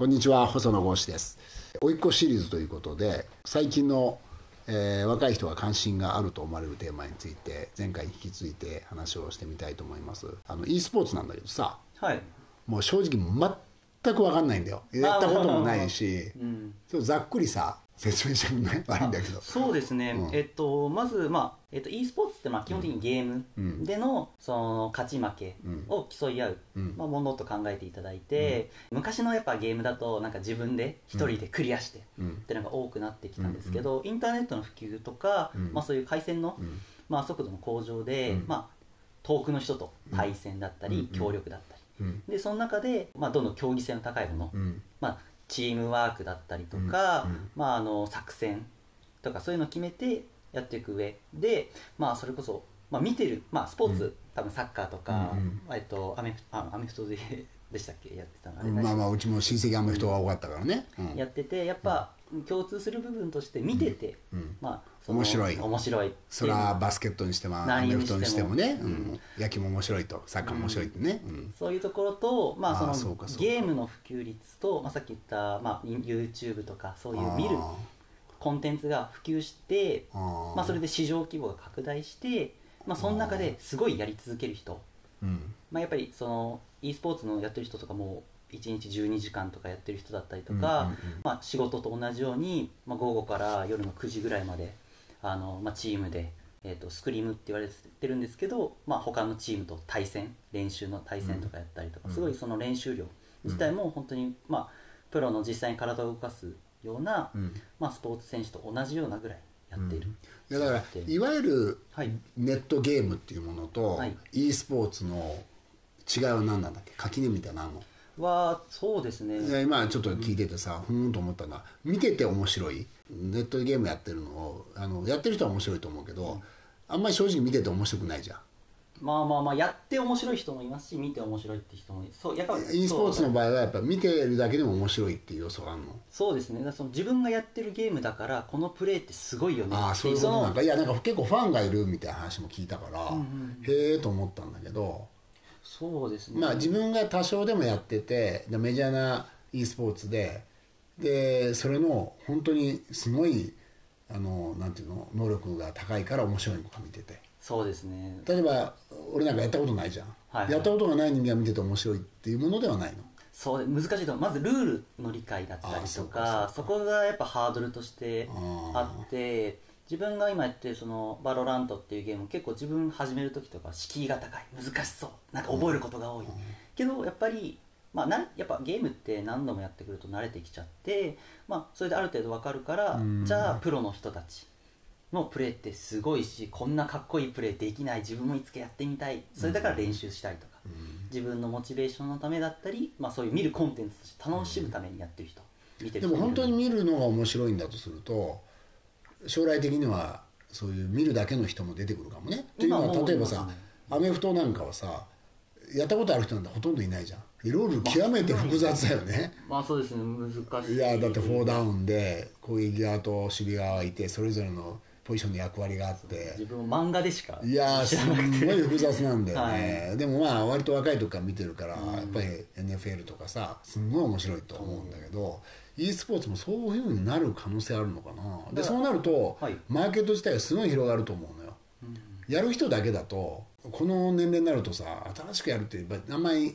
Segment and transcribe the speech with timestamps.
[0.00, 1.38] こんにちは細野豪志です
[1.82, 4.18] 甥っ子シリーズということで最近の、
[4.66, 12.22] えー若い人が関心があると思われるテーマについて前回に引き継いで話をしてみたいと思いますあの e スポーツなんだけどさはい。
[12.66, 13.10] もう正直
[14.02, 17.02] 全く分かんないんだよやったこともないし、うん。
[17.02, 18.56] ざっくりさ説明してい
[18.86, 19.42] 悪いんだけど。
[19.42, 20.12] そうですね。
[20.12, 20.34] うん。
[20.34, 25.56] えっとまずまあえっと e スポーツってまあ基本的にゲームでのその勝ち負け
[25.86, 26.94] を競い合ううん。
[26.96, 32.30] まあものと考えていただいて、昔のやっぱゲームだとなんか自分で一人でクリアしてうん。
[32.30, 35.72] っていうのが多くなってきたんですけど、インターネットの普及とか、うん。
[35.74, 36.80] まあそういう回線のうん。
[37.10, 38.44] まあ速度の向上で、うん。
[38.46, 38.80] まあ
[39.22, 41.18] 遠くの人と対戦だったり、うん。
[41.18, 41.80] 協力だったり。
[42.00, 42.22] うん。
[42.26, 44.82] でその中で、まあ、どんどん競技性の高いもの、うん。
[45.00, 45.18] まあ、
[45.50, 47.50] チームワークだったりとか、うんうん。
[47.56, 48.64] まあ、あの作戦
[49.20, 50.22] とかそういうのを決めて
[50.52, 54.14] やっていく上で、まあ、それこそ、まあ、見てる、まあ、スポーツ、うん。
[54.34, 55.60] 多分サッカーとか、うんうん。
[55.76, 57.18] えっと、アメフあアメフトで
[57.70, 58.16] でしたっけ？
[58.16, 58.60] やってたの？
[58.60, 61.16] あれ、まあまあうちも親戚あんまり人が多かったからね、うん。
[61.16, 62.10] やっててやっぱ
[62.48, 64.56] 共通する部分として見てて、うん。
[64.60, 65.56] まあ、面白い。
[65.56, 68.80] 面白いそれはバスケットにしてもアメフトにしてもね、
[69.38, 70.22] 野球も面白いと。
[70.26, 71.54] サッカーも面白いってね、うん。
[71.56, 77.74] そういうところと、まあ、そのゲームの普及率と、まあ、さっき言った、まあ、YouTube とかそういう見るあ
[78.38, 82.54] コンテンツが普及して、まあ、それで市場規模が拡大して、
[82.86, 84.80] まあ、その中ですごいやり続ける人、
[85.22, 85.54] うん。
[85.70, 90.96] まあ、やっぱりその e スポーツのやってる人とかも1日12時間とかやってる人だったりとか、うんうんうん。
[91.22, 94.74] まあ、仕事と同じように、まあ、午後から夜の9時ぐらいまで
[95.22, 96.32] あの、まあ、チームで、
[96.64, 102.14] えー、とスクリームって言われてるんですけど、まあ、他のチームと対戦練習の対戦とかやったりとか、うん。
[102.14, 103.04] すごいその練習量
[103.44, 104.68] 自体も本当に、まあ、
[105.10, 107.54] プロの実際に体を動かすような、うん。
[107.78, 109.38] まあ、スポーツ選手と同じようなぐらい
[109.70, 110.08] やっている、
[110.50, 112.10] いやだからいわゆるはい。
[112.36, 114.16] ネットゲームっていうものと、はい。
[114.32, 115.38] e スポーツの
[116.14, 116.92] 違いは何なんだっけ？
[116.96, 117.82] 垣根みたいなの
[118.18, 119.38] はそうですね。
[119.40, 122.86] いや今ちょっと聞いててさふーんと思ったのは見てて面白い？
[123.10, 126.40] ネットでゲームやってるのをあのやってる人は面白いと思うけど
[126.88, 128.38] あんまり正直見てて面白くないじゃん
[129.00, 132.12] まあまあまあやって面白い人もいますし見て面白いって人もいる。
[132.12, 135.98] そうやっぱ e スポーツの場合はやっぱ見てるだけでも面白いっていう要素があるの？
[136.10, 136.70] そうですね。
[136.72, 139.76] その自分がやってるゲームだからこのプレーってすごいよね。
[139.76, 145.06] ああそういうことなんかいやなんか結構ファンがいるみたいな話も聞いたから、うんうんへえと思ったんだけど
[145.62, 146.40] そうですね。
[146.40, 150.42] まあ自分が多少でもやっててでメジャーな e スポーツで
[150.98, 153.54] でそれの本当にすごい
[154.12, 157.20] あのなんていうの能力が高いから面白いのか見てて。
[157.40, 158.20] そうですね。
[158.26, 158.74] 例えば
[159.12, 160.52] 俺なんかやったことないじゃん、はいはい。
[160.52, 162.98] やったことがない人間が見てて面白いっていうものではないの？
[163.32, 169.58] そう難しいとまずルールの理解だったりとかそこがやっぱハードルとしてああって
[169.90, 174.44] 自分が今やってるそのバロラントっていうゲーム結構自分始める時とか敷居が高い。
[174.54, 175.10] 難しそう。
[175.34, 176.26] なんか覚えることが多い、
[176.76, 177.58] けどやっぱり
[177.92, 183.24] まあ、なやっぱゲームって何度もやってくると慣れてきちゃって、まあ、それである程度分かるから、うん。
[183.24, 184.46] じゃあプロの人たち
[185.12, 189.24] のプレーってすごいしこんなかっこいいプレーできない自分もいつかやってみたい。
[189.34, 190.58] それだから練習したりとか、
[191.12, 195.42] 自分のモチベーションのためだったり、まあ、そういう見るコンテンツとして楽しむためにやってる人、
[195.82, 198.40] 見てる人でも本当に見るのが面白いんだとすると
[199.26, 200.22] 将来的には
[200.52, 202.46] そういう見るだけの人も出てくるかもね。
[202.52, 203.54] っていうのは例えばさね
[203.90, 205.06] アメフトなんかはさ
[205.74, 207.20] やったことある人なんてほとんどいないじゃん。
[207.42, 209.32] いろいろ極めて複雑だよね。
[209.48, 210.02] まあそうですね。
[210.02, 210.74] 難しい。
[210.74, 216.34] いやだってフォーダウンで攻撃側と守備側がいてそれぞれのポジションの役割があって。
[216.38, 222.26] 自分も漫画でしかいやーすんごい複雑なんだよね、はでもまあ割と若い時から見てるから、やっぱり
[222.56, 225.40] NFL とかさすんごい面白いと思うんだけど、
[225.76, 228.52] e スポーツもそういうふうになる可能性あるのかな。
[228.52, 229.56] でそうなると、はい。
[229.68, 231.56] マーケット自体がすごい広がると思うのよ。
[232.28, 233.42] やる人だけだと
[233.72, 234.84] この年齢になるとさ
[235.16, 236.54] 新しくやるってやっぱあんまり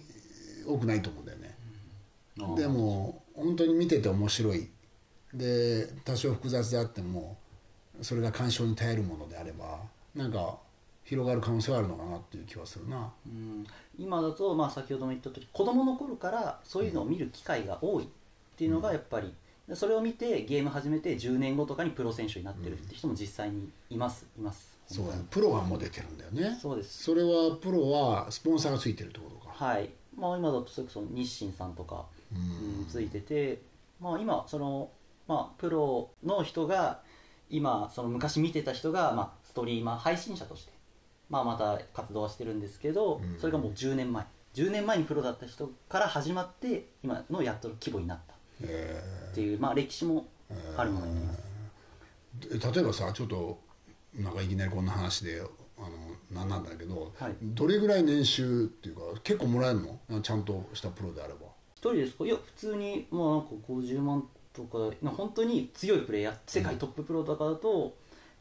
[0.65, 1.57] 多くないと思うんだよね、
[2.39, 4.69] あーでも本当に見てて面白い。
[5.33, 7.37] で多少複雑であっても
[8.01, 9.79] それが鑑賞に耐えるものであれば
[10.15, 10.57] なんか
[11.05, 13.11] 広がる可能性はあるのかなっていう気はするな。
[13.27, 13.65] うん。
[13.97, 18.07] 今だと、まあ、先ほども言った通り子供の頃からそういうのを見る機会が多いっ
[18.57, 19.33] ていうのがやっぱり、
[19.67, 24.25] でそれを見てゲーム始めて10年後とかにプロ選手になってるって人も実際にいます。
[24.37, 24.75] います。
[24.87, 25.23] そうだね。
[25.29, 26.57] プロがもう出てるんだよね。
[26.59, 27.03] そうです。
[27.03, 29.53] それはプロはスポンサーがついてるってことか。
[29.53, 33.61] はい、まあ、今だとそれこそ日清さんとか、うんついてて、
[34.01, 34.89] まあ、今その、
[35.27, 37.01] まあ、プロの人が
[37.49, 40.71] 今その昔見てた人が、まあ、ストリーマー配信者として、
[41.29, 43.39] まあ、また活動はしてるんですけど、うん。
[43.39, 44.25] それがもう10年前。
[44.53, 48.35] 10年前にプロだった人から始まって今のやっとの規模になった。
[48.61, 50.27] えっていう、まあ、歴史も
[50.77, 53.59] あるものになります、ー例えばさちょっと
[54.15, 55.41] なんかいきなりこんな話で
[55.77, 55.89] あの
[56.31, 57.35] なんなんだけど、はい。
[57.41, 60.21] どれぐらい年収っていうか結構もらえるの？
[60.21, 61.47] ちゃんとしたプロであれば。
[61.75, 62.25] 人ですか？
[62.25, 67.95] いや普通にまあなんか50万とかな本当に強いプレイヤー世界トッププロとかだと、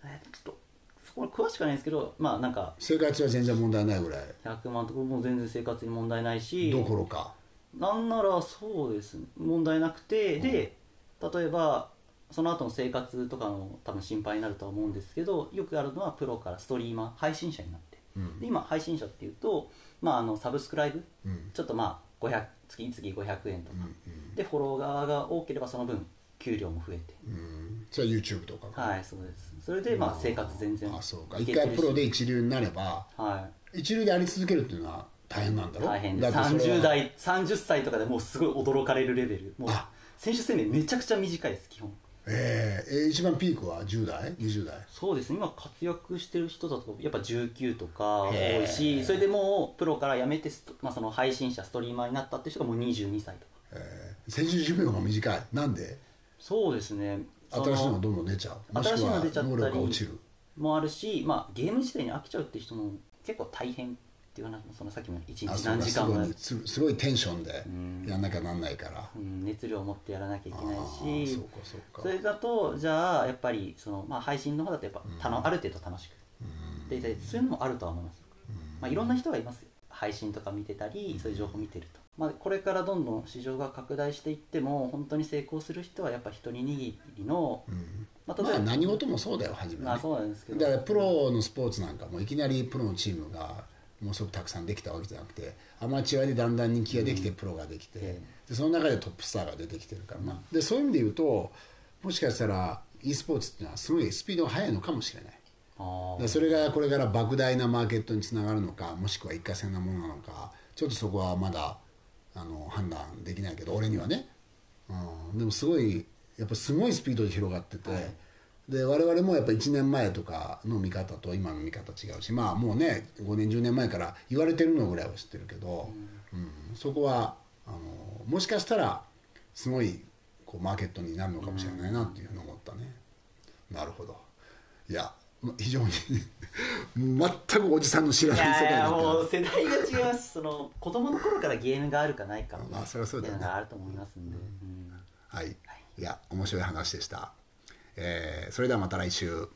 [0.05, 0.59] えーちょっと
[1.05, 4.21] そこは詳しくはないんですけどまあなんか生活は全然問題ないぐらい。
[4.45, 7.33] 100万とかもう全然生活に問題ないしどころか。
[7.79, 9.27] なんならそうですね。
[9.37, 10.77] 問題なくて、で
[11.21, 11.91] 例えば
[12.31, 18.41] その後の生活とかの多分心配になるとは思うんですけどよくあるのはプロからストリーマー配信者になって、うん。
[18.41, 19.71] で今配信者っていうと、
[20.01, 21.05] まあ、あのサブスクライブ？
[21.27, 21.51] うん。
[21.53, 23.77] ちょっとまあ500月々500円とか、
[24.07, 26.07] うんでフォロワーが多ければその分
[26.39, 27.87] 給料も増えて、うん。
[27.91, 29.55] それは YouTube とかかはいそうです。
[29.65, 31.39] それでまあ生活全然あそうか。
[31.39, 36.33] 一回プロで一流になればは一流であり続けるっていうのは大変なんだいろ大変です。
[36.33, 36.79] だってそれは。
[36.79, 39.55] 30代30歳とかでもうすごい驚かれるレベル。
[39.59, 39.89] もうあ。
[40.19, 41.93] 選手生命めちゃくちゃ短いです基本。
[42.27, 44.75] えーえー一番ピークは10代？20代？
[44.91, 45.31] そうです。
[45.31, 50.51] ね今活躍してる人だとやっぱ19とか多いしそれでもうプロから辞めて
[50.81, 53.47] まあ、その配信者ストリーマーになったっていう人がもう22歳とか。
[53.73, 55.43] えー選手寿命が短い。
[55.53, 55.99] なんで？
[56.39, 57.21] そうですね。
[57.51, 58.75] そ新しいのがどんどん出ちゃう。
[58.75, 60.19] もしくは能力が落ちる。
[60.57, 62.93] もあるし、まあ、ゲーム自体に飽きちゃうって人も
[63.25, 63.93] 結構大変っ
[64.35, 68.07] ていう話もそのさっきの1日何時間もすごいすすごいテンションでん。
[68.07, 69.09] やんなきゃなんないから。
[69.17, 71.41] うん、熱量を持ってやらなきゃいけないし。
[72.01, 76.13] それだとじゃあやっぱりその、まあ、配信の方だとやっぱ、たのある程度楽しく。
[76.91, 78.23] ででそういうのもあるとは思います、
[78.81, 79.69] まあ、いろんな人がいますよ。
[79.89, 87.65] 配信とか見てたりそういう情報見てると、まあ、これからどんどん市場が拡大していっても本当に成功する人はやっぱ一人握りの、
[88.27, 89.85] まあ、例えば、まあ何事もそうだよ初めはね。
[89.87, 90.61] まあそうなんですけど。
[90.61, 93.65] だからプロのスポーツなんかもいきなりプロのチームが
[94.01, 101.51] ものすごくたくさんできたわけじゃなくてアマチュアでだんだん人気ができてプロができて、えでその中でトップスターが出てきてるからな、でそういう意味で言うと
[102.03, 105.33] もしかしたら e スポーツっていうのはすごいスピードが速いのかもしれない。
[105.77, 111.79] あでそれがこれから莫大なマーケットにつながるのかもしくは一過性なものなのかちょっとそこはまだ
[112.35, 114.29] あの判断できないけど俺にはね、
[114.89, 116.05] うん、でもすごい
[116.37, 117.91] やっぱすごいスピードで広がってて、
[118.69, 122.33] で我々もやっぱ1年前とかの見方と今の見方違うし。
[122.33, 125.91] まあもうね5年10年前から言われてるのぐらいは知ってるけど、
[126.33, 126.51] うん。
[126.75, 127.37] そこは
[127.67, 127.79] あの
[128.27, 129.03] もしかしたら
[129.55, 130.01] すごい
[130.45, 132.93] こうマーケットになるのかもしれないなっていうふうに思ったね。
[133.71, 134.17] なるほど。
[134.89, 135.87] いやま非常に
[136.97, 144.93] 全くおじさんの知らいない世界やいやだもう世代が違いますその子供の頃からゲームがあるかないかまあそりゃそうだよねあると思いますんで、うん。
[145.29, 145.57] はい。
[145.97, 147.33] いや面白い話でした、
[147.97, 149.49] えーそれではまた来週